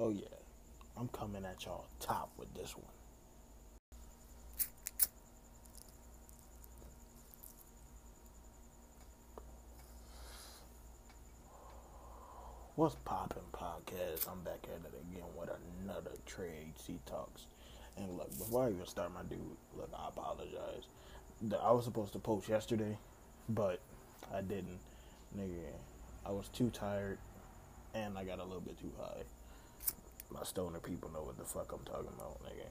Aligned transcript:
Oh 0.00 0.10
yeah, 0.10 0.26
I'm 0.96 1.08
coming 1.08 1.44
at 1.44 1.64
y'all 1.64 1.86
top 1.98 2.30
with 2.38 2.54
this 2.54 2.76
one. 2.76 2.84
What's 12.76 12.94
poppin' 13.04 13.42
podcast? 13.52 14.30
I'm 14.30 14.40
back 14.44 14.68
at 14.72 14.86
it 14.86 14.94
again 15.10 15.26
with 15.36 15.50
another 15.82 16.12
trade 16.26 16.74
C 16.76 17.00
talks. 17.04 17.46
And 17.96 18.16
look, 18.16 18.30
before 18.38 18.66
I 18.66 18.70
even 18.70 18.86
start 18.86 19.12
my 19.12 19.24
dude, 19.28 19.40
look, 19.76 19.90
I 19.92 20.10
apologize. 20.10 20.84
I 21.60 21.72
was 21.72 21.84
supposed 21.84 22.12
to 22.12 22.20
post 22.20 22.48
yesterday, 22.48 22.96
but 23.48 23.80
I 24.32 24.42
didn't. 24.42 24.78
Nigga, 25.36 25.72
I 26.24 26.30
was 26.30 26.48
too 26.50 26.70
tired 26.70 27.18
and 27.94 28.16
I 28.16 28.22
got 28.22 28.38
a 28.38 28.44
little 28.44 28.60
bit 28.60 28.78
too 28.78 28.92
high. 28.96 29.24
My 30.30 30.42
stoner 30.44 30.78
people 30.78 31.10
know 31.10 31.22
what 31.22 31.38
the 31.38 31.44
fuck 31.44 31.72
I'm 31.72 31.84
talking 31.84 32.12
about, 32.16 32.40
nigga. 32.44 32.68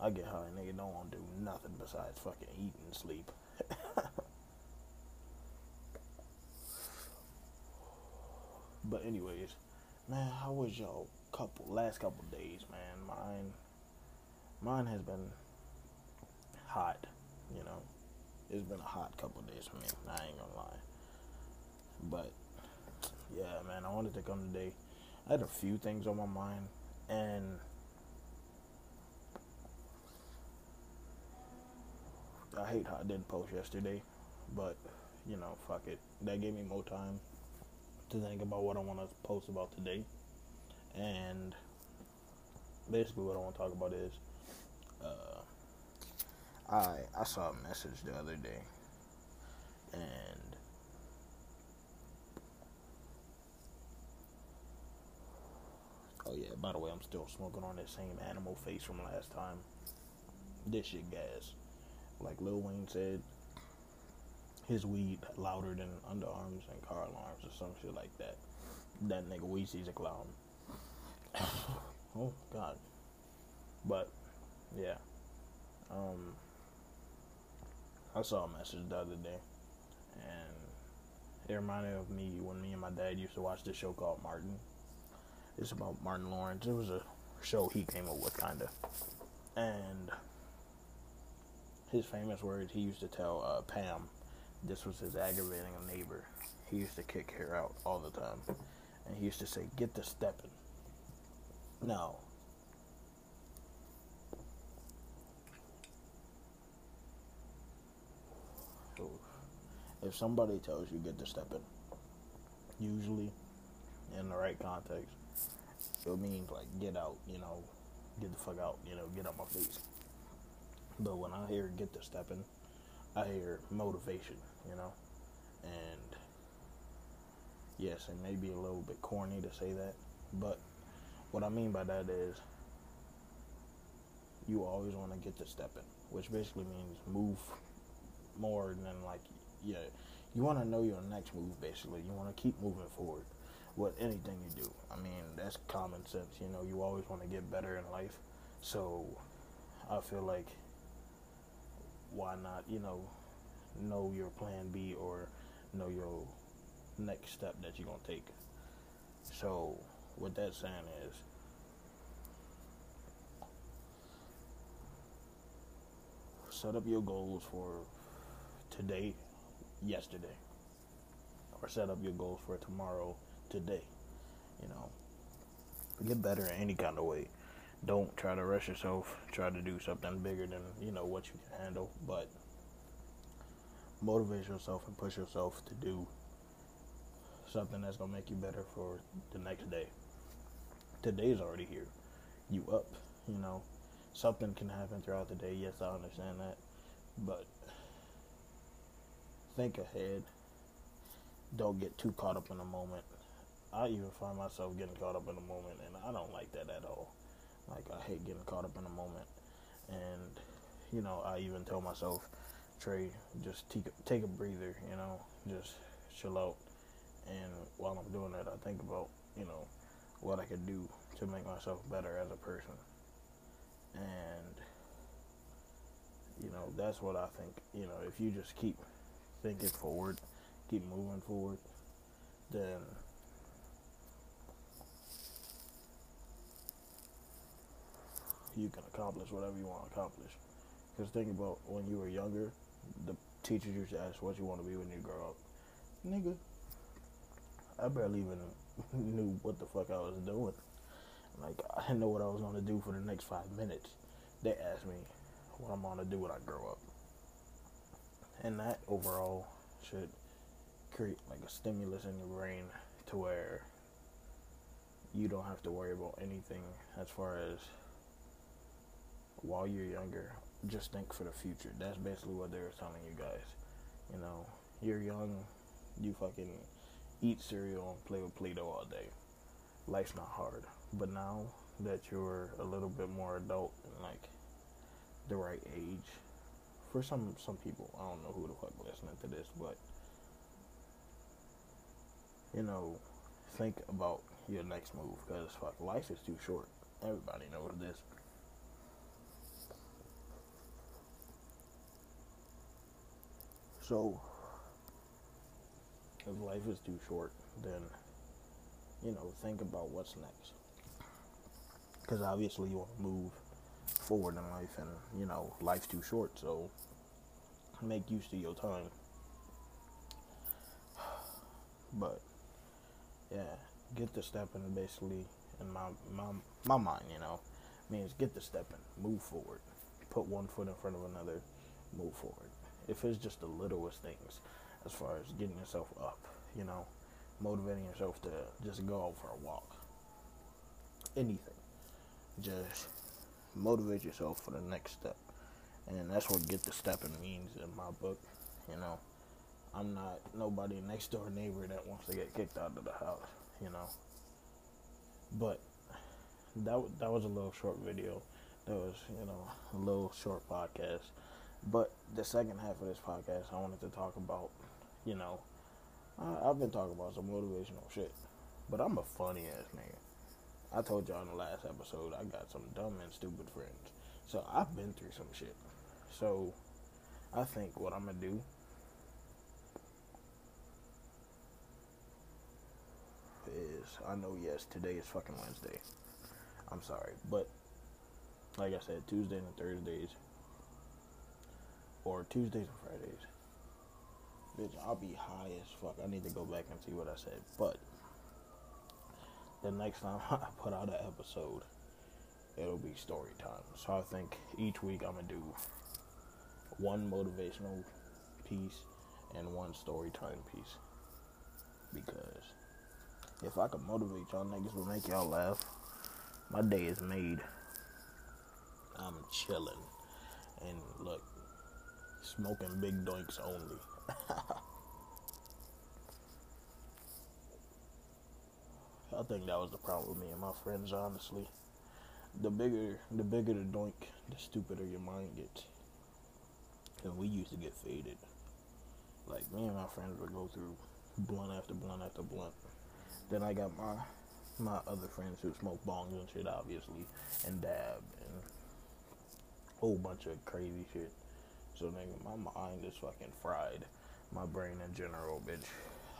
I 0.00 0.10
get 0.10 0.24
high, 0.26 0.48
nigga, 0.58 0.76
don't 0.76 0.92
want 0.94 1.12
to 1.12 1.18
do 1.18 1.24
nothing 1.38 1.72
besides 1.78 2.18
fucking 2.18 2.48
eat 2.58 2.72
and 2.84 2.94
sleep. 2.94 3.30
but 8.84 9.04
anyways, 9.06 9.54
man, 10.08 10.30
how 10.42 10.52
was 10.52 10.78
y'all 10.78 11.06
couple 11.32 11.66
last 11.68 12.00
couple 12.00 12.24
days, 12.30 12.60
man? 12.70 13.06
Mine 13.06 13.52
mine 14.62 14.86
has 14.86 15.02
been 15.02 15.30
hot, 16.68 17.06
you 17.54 17.62
know. 17.64 17.82
It's 18.50 18.64
been 18.64 18.80
a 18.80 18.82
hot 18.82 19.16
couple 19.16 19.42
days 19.42 19.66
for 19.66 19.76
me, 19.76 19.86
I 20.08 20.26
ain't 20.26 20.38
gonna 20.38 20.56
lie. 20.56 20.80
But 22.10 22.32
yeah, 23.36 23.62
man, 23.66 23.84
I 23.84 23.92
wanted 23.92 24.14
to 24.14 24.22
come 24.22 24.40
today. 24.52 24.72
I 25.28 25.32
had 25.32 25.42
a 25.42 25.46
few 25.46 25.78
things 25.78 26.06
on 26.06 26.16
my 26.16 26.26
mind 26.26 26.68
and 27.08 27.58
I 32.58 32.66
hate 32.66 32.86
how 32.86 32.96
I 33.00 33.02
didn't 33.02 33.28
post 33.28 33.52
yesterday, 33.52 34.02
but 34.54 34.76
you 35.26 35.36
know, 35.36 35.56
fuck 35.66 35.82
it. 35.86 35.98
That 36.22 36.40
gave 36.40 36.54
me 36.54 36.62
more 36.62 36.82
time 36.84 37.20
to 38.10 38.18
think 38.20 38.42
about 38.42 38.62
what 38.62 38.76
I 38.76 38.80
want 38.80 39.00
to 39.00 39.08
post 39.22 39.48
about 39.48 39.72
today. 39.76 40.04
And 40.96 41.54
basically, 42.90 43.24
what 43.24 43.36
I 43.36 43.40
want 43.40 43.54
to 43.54 43.58
talk 43.60 43.72
about 43.72 43.92
is 43.92 44.12
uh, 45.04 45.40
I 46.70 46.96
I 47.18 47.24
saw 47.24 47.50
a 47.50 47.68
message 47.68 48.02
the 48.04 48.14
other 48.16 48.36
day, 48.36 48.60
and 49.92 50.56
oh 56.26 56.32
yeah, 56.34 56.53
by 56.64 56.72
the 56.72 56.78
way, 56.78 56.90
I'm 56.90 57.02
still 57.02 57.28
smoking 57.28 57.62
on 57.62 57.76
that 57.76 57.90
same 57.90 58.18
animal 58.26 58.54
face 58.54 58.82
from 58.82 58.96
last 59.04 59.30
time. 59.34 59.58
This 60.66 60.86
shit 60.86 61.10
gas, 61.10 61.52
like 62.20 62.40
Lil 62.40 62.58
Wayne 62.62 62.88
said. 62.88 63.20
His 64.66 64.86
weed 64.86 65.18
louder 65.36 65.74
than 65.74 65.90
underarms 66.10 66.64
and 66.72 66.80
car 66.88 67.00
alarms 67.00 67.44
or 67.44 67.50
some 67.58 67.68
shit 67.82 67.94
like 67.94 68.16
that. 68.16 68.36
That 69.02 69.28
nigga 69.28 69.42
Weezy's 69.42 69.88
a 69.88 69.92
clown. 69.92 70.24
oh 72.18 72.32
God. 72.50 72.76
But 73.84 74.08
yeah. 74.74 74.94
Um, 75.90 76.32
I 78.16 78.22
saw 78.22 78.44
a 78.44 78.48
message 78.48 78.88
the 78.88 78.96
other 78.96 79.16
day, 79.16 79.36
and 80.22 81.46
it 81.46 81.52
reminded 81.52 81.92
of 81.92 82.08
me 82.08 82.38
when 82.40 82.62
me 82.62 82.72
and 82.72 82.80
my 82.80 82.90
dad 82.90 83.18
used 83.18 83.34
to 83.34 83.42
watch 83.42 83.64
this 83.64 83.76
show 83.76 83.92
called 83.92 84.22
Martin. 84.22 84.58
It's 85.58 85.72
about 85.72 86.02
Martin 86.02 86.30
Lawrence. 86.30 86.66
It 86.66 86.72
was 86.72 86.90
a 86.90 87.00
show 87.42 87.68
he 87.68 87.84
came 87.84 88.08
up 88.08 88.18
with, 88.18 88.36
kind 88.36 88.60
of, 88.62 88.70
and 89.56 90.10
his 91.90 92.04
famous 92.04 92.42
words 92.42 92.72
he 92.72 92.80
used 92.80 93.00
to 93.00 93.08
tell 93.08 93.44
uh, 93.46 93.62
Pam. 93.62 94.08
This 94.64 94.84
was 94.84 94.98
his 94.98 95.14
aggravating 95.14 95.72
neighbor. 95.86 96.24
He 96.70 96.78
used 96.78 96.96
to 96.96 97.02
kick 97.02 97.34
her 97.38 97.56
out 97.56 97.74
all 97.84 97.98
the 97.98 98.10
time, 98.10 98.38
and 99.06 99.16
he 99.16 99.26
used 99.26 99.38
to 99.40 99.46
say, 99.46 99.68
"Get 99.76 99.94
to 99.94 100.02
stepping." 100.02 100.50
Now, 101.82 102.16
if 110.04 110.14
somebody 110.14 110.58
tells 110.58 110.90
you 110.90 110.98
get 110.98 111.18
to 111.18 111.26
stepping, 111.26 111.64
usually 112.78 113.30
in 114.18 114.28
the 114.28 114.36
right 114.36 114.58
context, 114.58 115.14
it 116.06 116.18
means 116.18 116.50
like 116.50 116.66
get 116.80 116.96
out, 116.96 117.16
you 117.26 117.38
know, 117.38 117.62
get 118.20 118.32
the 118.32 118.38
fuck 118.38 118.58
out, 118.60 118.78
you 118.88 118.94
know, 118.94 119.06
get 119.16 119.26
out 119.26 119.38
my 119.38 119.44
face. 119.44 119.78
But 121.00 121.16
when 121.18 121.32
I 121.32 121.46
hear 121.48 121.70
get 121.76 121.92
to 121.94 122.02
stepping, 122.02 122.44
I 123.16 123.24
hear 123.26 123.58
motivation, 123.70 124.36
you 124.68 124.76
know, 124.76 124.92
and 125.64 126.16
yes, 127.78 128.08
it 128.08 128.22
may 128.22 128.34
be 128.34 128.52
a 128.52 128.56
little 128.56 128.82
bit 128.86 129.00
corny 129.02 129.40
to 129.40 129.52
say 129.52 129.72
that, 129.72 129.94
but 130.34 130.58
what 131.30 131.42
I 131.42 131.48
mean 131.48 131.72
by 131.72 131.84
that 131.84 132.08
is 132.08 132.36
you 134.46 134.62
always 134.62 134.94
want 134.94 135.12
to 135.12 135.18
get 135.18 135.36
to 135.38 135.46
stepping, 135.46 135.82
which 136.10 136.30
basically 136.30 136.64
means 136.76 136.98
move 137.06 137.38
more 138.38 138.74
than 138.84 139.04
like 139.04 139.20
yeah, 139.64 139.78
you 140.34 140.42
want 140.42 140.60
to 140.60 140.68
know 140.68 140.82
your 140.82 141.00
next 141.10 141.34
move. 141.34 141.58
Basically, 141.60 142.00
you 142.06 142.12
want 142.12 142.34
to 142.34 142.42
keep 142.42 142.60
moving 142.60 142.86
forward 142.96 143.24
with 143.76 143.92
anything 144.00 144.36
you 144.44 144.62
do. 144.62 144.70
I 144.90 144.96
mean, 144.96 145.24
that's 145.36 145.58
common 145.68 146.06
sense. 146.06 146.38
You 146.40 146.48
know, 146.48 146.62
you 146.62 146.82
always 146.82 147.08
want 147.08 147.22
to 147.22 147.28
get 147.28 147.50
better 147.50 147.76
in 147.76 147.90
life. 147.90 148.18
So, 148.60 149.04
I 149.90 150.00
feel 150.00 150.22
like 150.22 150.46
why 152.12 152.36
not? 152.42 152.64
You 152.68 152.78
know, 152.78 153.00
know 153.82 154.12
your 154.16 154.28
plan 154.30 154.68
B 154.72 154.94
or 154.98 155.28
know 155.72 155.88
your 155.88 156.22
next 156.98 157.32
step 157.32 157.56
that 157.62 157.78
you're 157.78 157.86
gonna 157.86 157.98
take. 158.06 158.24
So, 159.32 159.76
what 160.16 160.34
that 160.36 160.54
saying 160.54 160.72
is. 161.06 161.14
Set 166.50 166.76
up 166.76 166.86
your 166.86 167.02
goals 167.02 167.42
for 167.50 167.72
today 168.70 169.12
yesterday 169.84 170.36
or 171.60 171.68
set 171.68 171.90
up 171.90 171.98
your 172.00 172.12
goals 172.12 172.40
for 172.46 172.56
tomorrow 172.58 173.16
today 173.50 173.82
you 174.64 174.68
know. 174.68 174.88
Get 176.06 176.20
better 176.22 176.46
in 176.46 176.60
any 176.60 176.74
kind 176.74 176.98
of 176.98 177.04
way. 177.04 177.28
Don't 177.84 178.14
try 178.16 178.34
to 178.34 178.44
rush 178.44 178.68
yourself. 178.68 179.16
Try 179.30 179.50
to 179.50 179.60
do 179.60 179.78
something 179.78 180.18
bigger 180.18 180.46
than 180.46 180.60
you 180.80 180.90
know 180.90 181.04
what 181.04 181.26
you 181.26 181.32
can 181.32 181.64
handle. 181.64 181.90
But 182.06 182.28
motivate 184.02 184.48
yourself 184.48 184.86
and 184.86 184.96
push 184.96 185.16
yourself 185.16 185.62
to 185.66 185.74
do 185.74 186.06
something 187.50 187.80
that's 187.82 187.96
gonna 187.96 188.12
make 188.12 188.30
you 188.30 188.36
better 188.36 188.64
for 188.74 188.98
the 189.32 189.38
next 189.38 189.70
day. 189.70 189.86
Today's 191.02 191.40
already 191.40 191.66
here. 191.70 191.86
You 192.50 192.64
up 192.72 192.92
you 193.28 193.38
know. 193.38 193.62
Something 194.14 194.54
can 194.54 194.68
happen 194.68 195.02
throughout 195.02 195.28
the 195.28 195.34
day. 195.34 195.54
Yes 195.54 195.74
i 195.80 195.86
understand 195.86 196.40
that. 196.40 196.56
But 197.18 197.44
think 199.56 199.78
ahead. 199.78 200.22
Don't 201.56 201.78
get 201.78 201.96
too 201.98 202.12
caught 202.12 202.36
up 202.36 202.50
in 202.50 202.58
the 202.58 202.64
moment. 202.64 203.04
I 203.74 203.88
even 203.88 204.10
find 204.20 204.38
myself 204.38 204.78
getting 204.78 204.94
caught 204.96 205.16
up 205.16 205.28
in 205.28 205.34
the 205.34 205.40
moment, 205.40 205.80
and 205.84 205.96
I 206.06 206.12
don't 206.12 206.32
like 206.32 206.52
that 206.52 206.70
at 206.70 206.84
all. 206.84 207.12
Like 207.68 207.84
I 207.92 208.00
hate 208.04 208.24
getting 208.24 208.44
caught 208.46 208.64
up 208.64 208.76
in 208.76 208.84
the 208.84 208.90
moment, 208.90 209.26
and 209.88 210.30
you 210.92 211.02
know 211.02 211.22
I 211.26 211.38
even 211.38 211.64
tell 211.64 211.80
myself, 211.80 212.28
Trey, 212.80 213.08
just 213.42 213.68
take 213.70 213.86
a, 213.86 214.02
take 214.04 214.22
a 214.22 214.28
breather. 214.28 214.76
You 214.88 214.96
know, 214.96 215.20
just 215.48 215.74
chill 216.16 216.38
out. 216.38 216.54
And 217.28 217.50
while 217.78 217.98
I'm 217.98 218.12
doing 218.12 218.32
that, 218.32 218.46
I 218.46 218.56
think 218.64 218.80
about 218.80 219.08
you 219.36 219.44
know 219.44 219.66
what 220.20 220.38
I 220.38 220.44
could 220.44 220.64
do 220.66 220.88
to 221.18 221.26
make 221.26 221.44
myself 221.44 221.80
better 221.90 222.18
as 222.24 222.30
a 222.30 222.36
person, 222.36 222.74
and 223.94 224.54
you 226.44 226.50
know 226.50 226.72
that's 226.76 227.02
what 227.02 227.16
I 227.16 227.26
think. 227.38 227.54
You 227.74 227.86
know, 227.86 228.06
if 228.06 228.20
you 228.20 228.30
just 228.30 228.54
keep 228.56 228.76
thinking 229.42 229.68
forward, 229.68 230.20
keep 230.70 230.82
moving 230.88 231.22
forward, 231.22 231.58
then 232.52 232.78
you 238.56 238.68
can 238.68 238.82
accomplish 238.92 239.30
whatever 239.30 239.56
you 239.58 239.66
want 239.66 239.90
to 239.90 239.98
accomplish. 239.98 240.32
Because 240.96 241.10
think 241.12 241.30
about 241.30 241.58
when 241.66 241.86
you 241.88 241.98
were 241.98 242.08
younger, 242.08 242.50
the 243.06 243.16
teachers 243.42 243.74
used 243.74 243.90
to 243.90 244.00
ask 244.00 244.22
what 244.22 244.38
you 244.38 244.44
want 244.44 244.62
to 244.62 244.66
be 244.66 244.76
when 244.76 244.90
you 244.90 244.98
grow 245.02 245.32
up. 245.32 245.36
Nigga, 246.06 246.34
I 247.82 247.88
barely 247.88 248.20
even 248.20 248.38
knew 248.92 249.38
what 249.42 249.58
the 249.58 249.66
fuck 249.66 249.90
I 249.90 249.98
was 249.98 250.14
doing. 250.24 250.54
Like, 251.42 251.58
I 251.76 251.82
didn't 251.82 252.00
know 252.00 252.08
what 252.08 252.22
I 252.22 252.26
was 252.26 252.40
going 252.40 252.54
to 252.54 252.60
do 252.60 252.80
for 252.84 252.92
the 252.92 253.00
next 253.00 253.24
five 253.24 253.50
minutes. 253.56 253.90
They 254.42 254.52
asked 254.52 254.86
me 254.86 254.94
what 255.58 255.72
I'm 255.72 255.82
going 255.82 255.98
to 255.98 256.04
do 256.04 256.18
when 256.18 256.30
I 256.30 256.38
grow 256.46 256.68
up 256.70 256.78
and 258.44 258.60
that 258.60 258.78
overall 258.86 259.46
should 259.82 260.10
create 260.94 261.18
like 261.28 261.40
a 261.44 261.50
stimulus 261.50 262.04
in 262.04 262.16
your 262.18 262.38
brain 262.38 262.64
to 263.06 263.16
where 263.16 263.62
you 265.14 265.26
don't 265.26 265.46
have 265.46 265.62
to 265.62 265.70
worry 265.70 265.92
about 265.92 266.18
anything 266.20 266.60
as 267.00 267.08
far 267.08 267.38
as 267.38 267.58
while 269.46 269.66
you're 269.66 269.86
younger. 269.86 270.32
Just 270.66 270.92
think 270.92 271.12
for 271.12 271.24
the 271.24 271.32
future. 271.32 271.70
That's 271.78 271.98
basically 271.98 272.34
what 272.34 272.50
they 272.50 272.58
were 272.58 272.72
telling 272.78 273.02
you 273.04 273.14
guys. 273.18 273.44
You 274.12 274.20
know, 274.20 274.46
you're 274.82 275.00
young, 275.00 275.44
you 276.00 276.14
fucking 276.18 276.52
eat 277.22 277.40
cereal 277.40 277.90
and 277.90 278.04
play 278.04 278.20
with 278.20 278.34
Play 278.34 278.54
Doh 278.54 278.62
all 278.62 278.86
day. 278.90 279.08
Life's 279.86 280.14
not 280.14 280.28
hard. 280.28 280.64
But 280.94 281.12
now 281.12 281.42
that 281.80 282.00
you're 282.10 282.50
a 282.58 282.64
little 282.64 282.88
bit 282.88 283.08
more 283.10 283.36
adult 283.38 283.72
and 283.84 284.02
like 284.02 284.28
the 285.28 285.36
right 285.36 285.62
age, 285.76 286.08
for 286.92 287.02
some 287.02 287.34
some 287.44 287.56
people, 287.56 287.90
I 287.98 288.08
don't 288.08 288.22
know 288.22 288.32
who 288.34 288.46
the 288.46 288.54
fuck 288.54 288.72
listening 288.86 289.16
to 289.22 289.26
this, 289.26 289.46
but 289.58 289.76
you 292.54 292.62
know, 292.62 292.96
think 293.56 293.76
about 293.88 294.20
your 294.48 294.62
next 294.62 294.94
move 294.94 295.16
because 295.26 295.50
fuck, 295.60 295.74
life 295.80 296.10
is 296.10 296.18
too 296.24 296.36
short. 296.44 296.68
Everybody 297.02 297.46
knows 297.52 297.72
this. 297.80 297.96
So, 303.86 304.18
if 306.20 306.40
life 306.40 306.66
is 306.66 306.78
too 306.78 306.98
short, 307.06 307.32
then 307.62 307.82
you 309.04 309.10
know, 309.12 309.30
think 309.42 309.60
about 309.60 309.90
what's 309.90 310.16
next. 310.16 310.52
Because 312.00 312.22
obviously 312.22 312.70
you 312.70 312.78
want 312.78 312.96
to 312.96 313.02
move 313.02 313.30
forward 314.00 314.36
in 314.36 314.50
life, 314.50 314.70
and 314.78 314.88
you 315.20 315.26
know, 315.26 315.52
life's 315.60 315.86
too 315.86 316.02
short, 316.02 316.38
so 316.38 316.70
make 317.82 318.10
use 318.10 318.24
of 318.32 318.38
your 318.40 318.54
time. 318.54 318.86
But 321.92 322.20
yeah, 323.30 323.54
get 323.94 324.14
the 324.14 324.22
stepping 324.22 324.62
basically 324.74 325.26
in 325.60 325.72
my 325.72 325.88
my 326.16 326.30
my 326.64 326.78
mind, 326.78 327.04
you 327.12 327.20
know, 327.20 327.38
means 327.90 328.14
get 328.18 328.34
the 328.34 328.40
stepping, 328.40 328.80
move 329.00 329.20
forward, 329.20 329.60
put 330.08 330.26
one 330.26 330.48
foot 330.48 330.68
in 330.68 330.74
front 330.74 330.96
of 330.96 331.04
another, 331.04 331.42
move 331.96 332.14
forward. 332.14 332.48
If 332.88 333.04
it's 333.04 333.18
just 333.18 333.40
the 333.40 333.46
littlest 333.46 334.02
things, 334.02 334.40
as 334.84 334.92
far 334.92 335.16
as 335.16 335.32
getting 335.38 335.56
yourself 335.58 335.88
up, 336.00 336.18
you 336.56 336.64
know, 336.64 336.86
motivating 337.40 337.84
yourself 337.86 338.20
to 338.22 338.30
just 338.64 338.86
go 338.86 339.04
out 339.06 339.16
for 339.20 339.28
a 339.28 339.46
walk, 339.46 339.76
anything, 341.16 341.38
just 342.40 342.88
motivate 343.54 344.04
yourself 344.04 344.44
for 344.44 344.50
the 344.50 344.60
next 344.60 344.92
step, 344.92 345.16
and 345.88 346.10
that's 346.10 346.28
what 346.28 346.46
get 346.48 346.62
the 346.62 346.72
stepping 346.72 347.12
means 347.22 347.50
in 347.56 347.74
my 347.76 347.90
book, 348.00 348.18
you 348.70 348.76
know. 348.76 348.98
I'm 349.76 349.92
not 349.94 350.20
nobody 350.38 350.80
next 350.86 351.10
door 351.10 351.28
neighbor 351.34 351.66
that 351.66 351.84
wants 351.86 352.06
to 352.06 352.14
get 352.14 352.32
kicked 352.34 352.56
out 352.56 352.72
of 352.76 352.84
the 352.84 352.92
house, 352.92 353.26
you 353.60 353.70
know. 353.70 353.88
But 355.32 355.58
that 356.56 356.80
that 357.00 357.10
was 357.10 357.24
a 357.24 357.28
little 357.28 357.52
short 357.60 357.78
video. 357.84 358.22
That 358.66 358.74
was 358.76 358.94
you 359.08 359.26
know 359.26 359.48
a 359.74 359.76
little 359.76 360.12
short 360.16 360.48
podcast. 360.48 361.10
But 361.70 361.90
the 362.14 362.24
second 362.24 362.58
half 362.60 362.80
of 362.80 362.86
this 362.88 362.98
podcast, 362.98 363.52
I 363.52 363.56
wanted 363.56 363.80
to 363.80 363.88
talk 363.88 364.16
about, 364.16 364.50
you 365.04 365.14
know, 365.14 365.40
I, 366.18 366.50
I've 366.50 366.58
been 366.58 366.70
talking 366.70 366.92
about 366.92 367.14
some 367.14 367.24
motivational 367.24 367.90
shit, 367.92 368.12
but 368.70 368.80
I'm 368.80 368.98
a 368.98 369.02
funny 369.02 369.46
ass 369.46 369.64
nigga. 369.74 369.96
I 370.76 370.82
told 370.82 371.08
y'all 371.08 371.22
in 371.22 371.28
the 371.28 371.34
last 371.34 371.64
episode 371.64 372.12
I 372.14 372.24
got 372.24 372.50
some 372.50 372.62
dumb 372.74 372.94
and 373.02 373.12
stupid 373.12 373.48
friends, 373.50 373.90
so 374.26 374.44
I've 374.52 374.74
been 374.76 374.92
through 374.92 375.12
some 375.16 375.26
shit. 375.32 375.54
So 376.18 376.52
I 377.32 377.44
think 377.44 377.78
what 377.80 377.92
I'm 377.92 378.06
gonna 378.06 378.18
do 378.20 378.40
is 383.46 383.98
I 384.06 384.16
know 384.16 384.36
yes, 384.42 384.66
today 384.70 384.94
is 384.94 385.06
fucking 385.06 385.34
Wednesday. 385.40 385.78
I'm 386.70 386.82
sorry, 386.82 387.12
but 387.30 387.48
like 388.58 388.74
I 388.74 388.78
said, 388.84 389.06
Tuesday 389.08 389.38
and 389.38 389.56
Thursdays 389.56 390.10
or 392.04 392.24
Tuesdays 392.30 392.68
and 392.68 392.80
Fridays. 392.82 393.20
Bitch, 394.58 394.86
I'll 394.86 394.94
be 394.94 395.14
high 395.18 395.50
as 395.60 395.68
fuck. 395.80 395.96
I 396.04 396.08
need 396.08 396.24
to 396.24 396.30
go 396.30 396.44
back 396.44 396.64
and 396.70 396.80
see 396.84 396.92
what 396.92 397.08
I 397.08 397.16
said. 397.16 397.40
But 397.58 397.76
the 399.62 399.70
next 399.70 400.00
time 400.00 400.20
I 400.30 400.38
put 400.62 400.72
out 400.72 400.88
an 400.88 400.96
episode, 401.06 401.62
it'll 402.56 402.78
be 402.78 402.92
story 402.94 403.30
time. 403.38 403.64
So 403.76 403.94
I 403.94 404.02
think 404.14 404.36
each 404.58 404.82
week 404.82 405.02
I'm 405.06 405.14
gonna 405.14 405.26
do 405.28 405.42
one 406.78 407.10
motivational 407.10 407.82
piece 408.48 408.80
and 409.36 409.52
one 409.54 409.74
story 409.74 410.10
time 410.10 410.38
piece. 410.54 410.74
Because 411.92 412.42
if 413.42 413.58
I 413.58 413.68
can 413.68 413.84
motivate 413.86 414.32
y'all 414.32 414.44
niggas 414.44 414.74
to 414.74 414.88
make 414.88 415.08
y'all 415.08 415.28
laugh, 415.28 415.64
my 416.50 416.62
day 416.62 416.84
is 416.84 417.00
made. 417.00 417.40
I'm 418.96 419.14
chilling. 419.32 419.74
And 420.62 420.78
look, 421.00 421.22
smoking 422.24 422.80
big 422.80 423.04
doinks 423.04 423.38
only. 423.44 423.76
I 429.18 429.22
think 429.22 429.46
that 429.46 429.58
was 429.58 429.70
the 429.70 429.78
problem 429.78 430.08
with 430.08 430.18
me 430.18 430.32
and 430.32 430.40
my 430.40 430.52
friends, 430.64 430.92
honestly. 430.92 431.46
The 432.42 432.50
bigger 432.50 432.98
the 433.12 433.22
bigger 433.22 433.52
the 433.52 433.60
doink, 433.60 433.92
the 434.28 434.36
stupider 434.38 434.84
your 434.84 435.00
mind 435.00 435.36
gets. 435.36 435.62
And 437.04 437.16
we 437.16 437.28
used 437.28 437.50
to 437.50 437.56
get 437.56 437.74
faded. 437.74 438.16
Like 439.26 439.50
me 439.52 439.66
and 439.66 439.76
my 439.76 439.86
friends 439.94 440.18
would 440.20 440.34
go 440.34 440.48
through 440.52 440.74
blunt 441.18 441.52
after 441.52 441.74
blunt 441.74 442.02
after 442.02 442.22
blunt. 442.22 442.54
Then 443.30 443.42
I 443.42 443.52
got 443.52 443.76
my 443.78 443.94
my 444.58 444.78
other 444.86 445.08
friends 445.08 445.38
who 445.42 445.52
smoke 445.60 445.80
bongs 445.86 446.18
and 446.18 446.28
shit, 446.32 446.46
obviously, 446.48 447.06
and 447.46 447.60
dab 447.60 448.02
and 448.28 448.42
whole 449.80 449.98
bunch 449.98 450.26
of 450.26 450.44
crazy 450.44 450.84
shit. 450.92 451.12
So 451.78 451.86
nigga, 451.86 452.22
my 452.24 452.36
mind 452.54 452.84
is 452.84 452.94
fucking 452.94 453.32
fried. 453.42 453.84
My 454.32 454.46
brain 454.46 454.76
in 454.84 454.94
general, 454.94 455.42
bitch. 455.46 455.64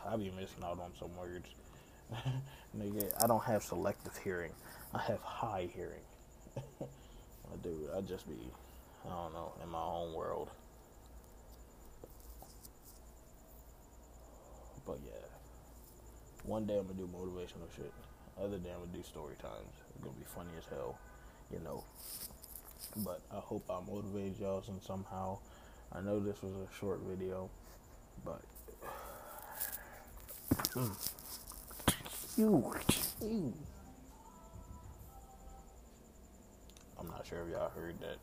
I 0.07 0.15
be 0.17 0.31
missing 0.31 0.63
out 0.63 0.79
on 0.79 0.91
some 0.99 1.15
words. 1.17 1.47
nigga, 2.77 3.23
I 3.23 3.27
don't 3.27 3.43
have 3.43 3.63
selective 3.63 4.17
hearing. 4.17 4.51
I 4.93 5.01
have 5.03 5.21
high 5.21 5.69
hearing. 5.73 6.03
I 6.57 7.55
do. 7.63 7.89
I 7.95 8.01
just 8.01 8.27
be, 8.27 8.35
I 9.05 9.09
don't 9.09 9.33
know, 9.33 9.53
in 9.63 9.69
my 9.69 9.81
own 9.81 10.13
world. 10.13 10.49
But 14.85 14.99
yeah. 15.05 15.11
One 16.43 16.65
day 16.65 16.77
I'm 16.77 16.85
gonna 16.85 16.99
do 16.99 17.07
motivational 17.07 17.73
shit. 17.75 17.91
Other 18.39 18.57
day 18.57 18.69
I'm 18.71 18.79
gonna 18.85 18.97
do 18.97 19.03
story 19.03 19.35
times. 19.41 19.73
It's 19.95 20.03
gonna 20.03 20.15
be 20.17 20.25
funny 20.25 20.51
as 20.57 20.65
hell, 20.65 20.99
you 21.51 21.59
know. 21.63 21.83
But 22.97 23.21
I 23.31 23.39
hope 23.39 23.63
I 23.69 23.79
motivated 23.89 24.39
y'all 24.39 24.61
some 24.61 24.79
somehow. 24.81 25.39
I 25.91 26.01
know 26.01 26.19
this 26.19 26.41
was 26.41 26.51
a 26.53 26.67
short 26.79 26.99
video, 27.07 27.49
but 28.25 28.41
you, 32.37 32.75
you. 33.21 33.53
I'm 36.99 37.07
not 37.07 37.25
sure 37.25 37.43
if 37.45 37.51
y'all 37.51 37.69
heard 37.69 37.99
that, 38.01 38.17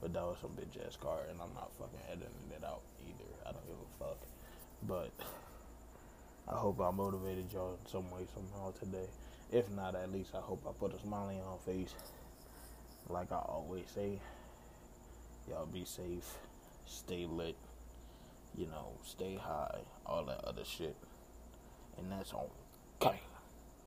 but 0.00 0.12
that 0.14 0.22
was 0.22 0.38
some 0.40 0.50
bitch 0.50 0.86
ass 0.86 0.96
car, 0.96 1.20
and 1.30 1.40
I'm 1.40 1.52
not 1.54 1.70
fucking 1.78 2.00
editing 2.10 2.50
it 2.56 2.64
out 2.64 2.80
either. 3.00 3.30
I 3.46 3.52
don't 3.52 3.66
give 3.66 3.76
a 3.76 4.04
fuck. 4.04 4.18
But 4.86 5.10
I 6.48 6.56
hope 6.56 6.80
I 6.80 6.90
motivated 6.90 7.52
y'all 7.52 7.78
in 7.84 7.90
some 7.90 8.10
way, 8.10 8.26
somehow 8.32 8.72
today. 8.72 9.08
If 9.52 9.70
not, 9.70 9.94
at 9.94 10.12
least 10.12 10.30
I 10.34 10.40
hope 10.40 10.64
I 10.66 10.72
put 10.78 10.94
a 10.94 10.98
smile 11.00 11.28
on 11.28 11.36
your 11.36 11.58
face. 11.64 11.94
Like 13.08 13.32
I 13.32 13.36
always 13.36 13.84
say, 13.94 14.18
y'all 15.48 15.66
be 15.66 15.84
safe, 15.84 16.36
stay 16.88 17.26
lit, 17.26 17.56
you 18.56 18.66
know, 18.66 18.92
stay 19.04 19.36
high, 19.36 19.80
all 20.06 20.24
that 20.24 20.44
other 20.44 20.64
shit. 20.64 20.96
And 21.96 22.10
that's 22.10 22.32
on. 22.32 22.46
Okay. 23.02 23.20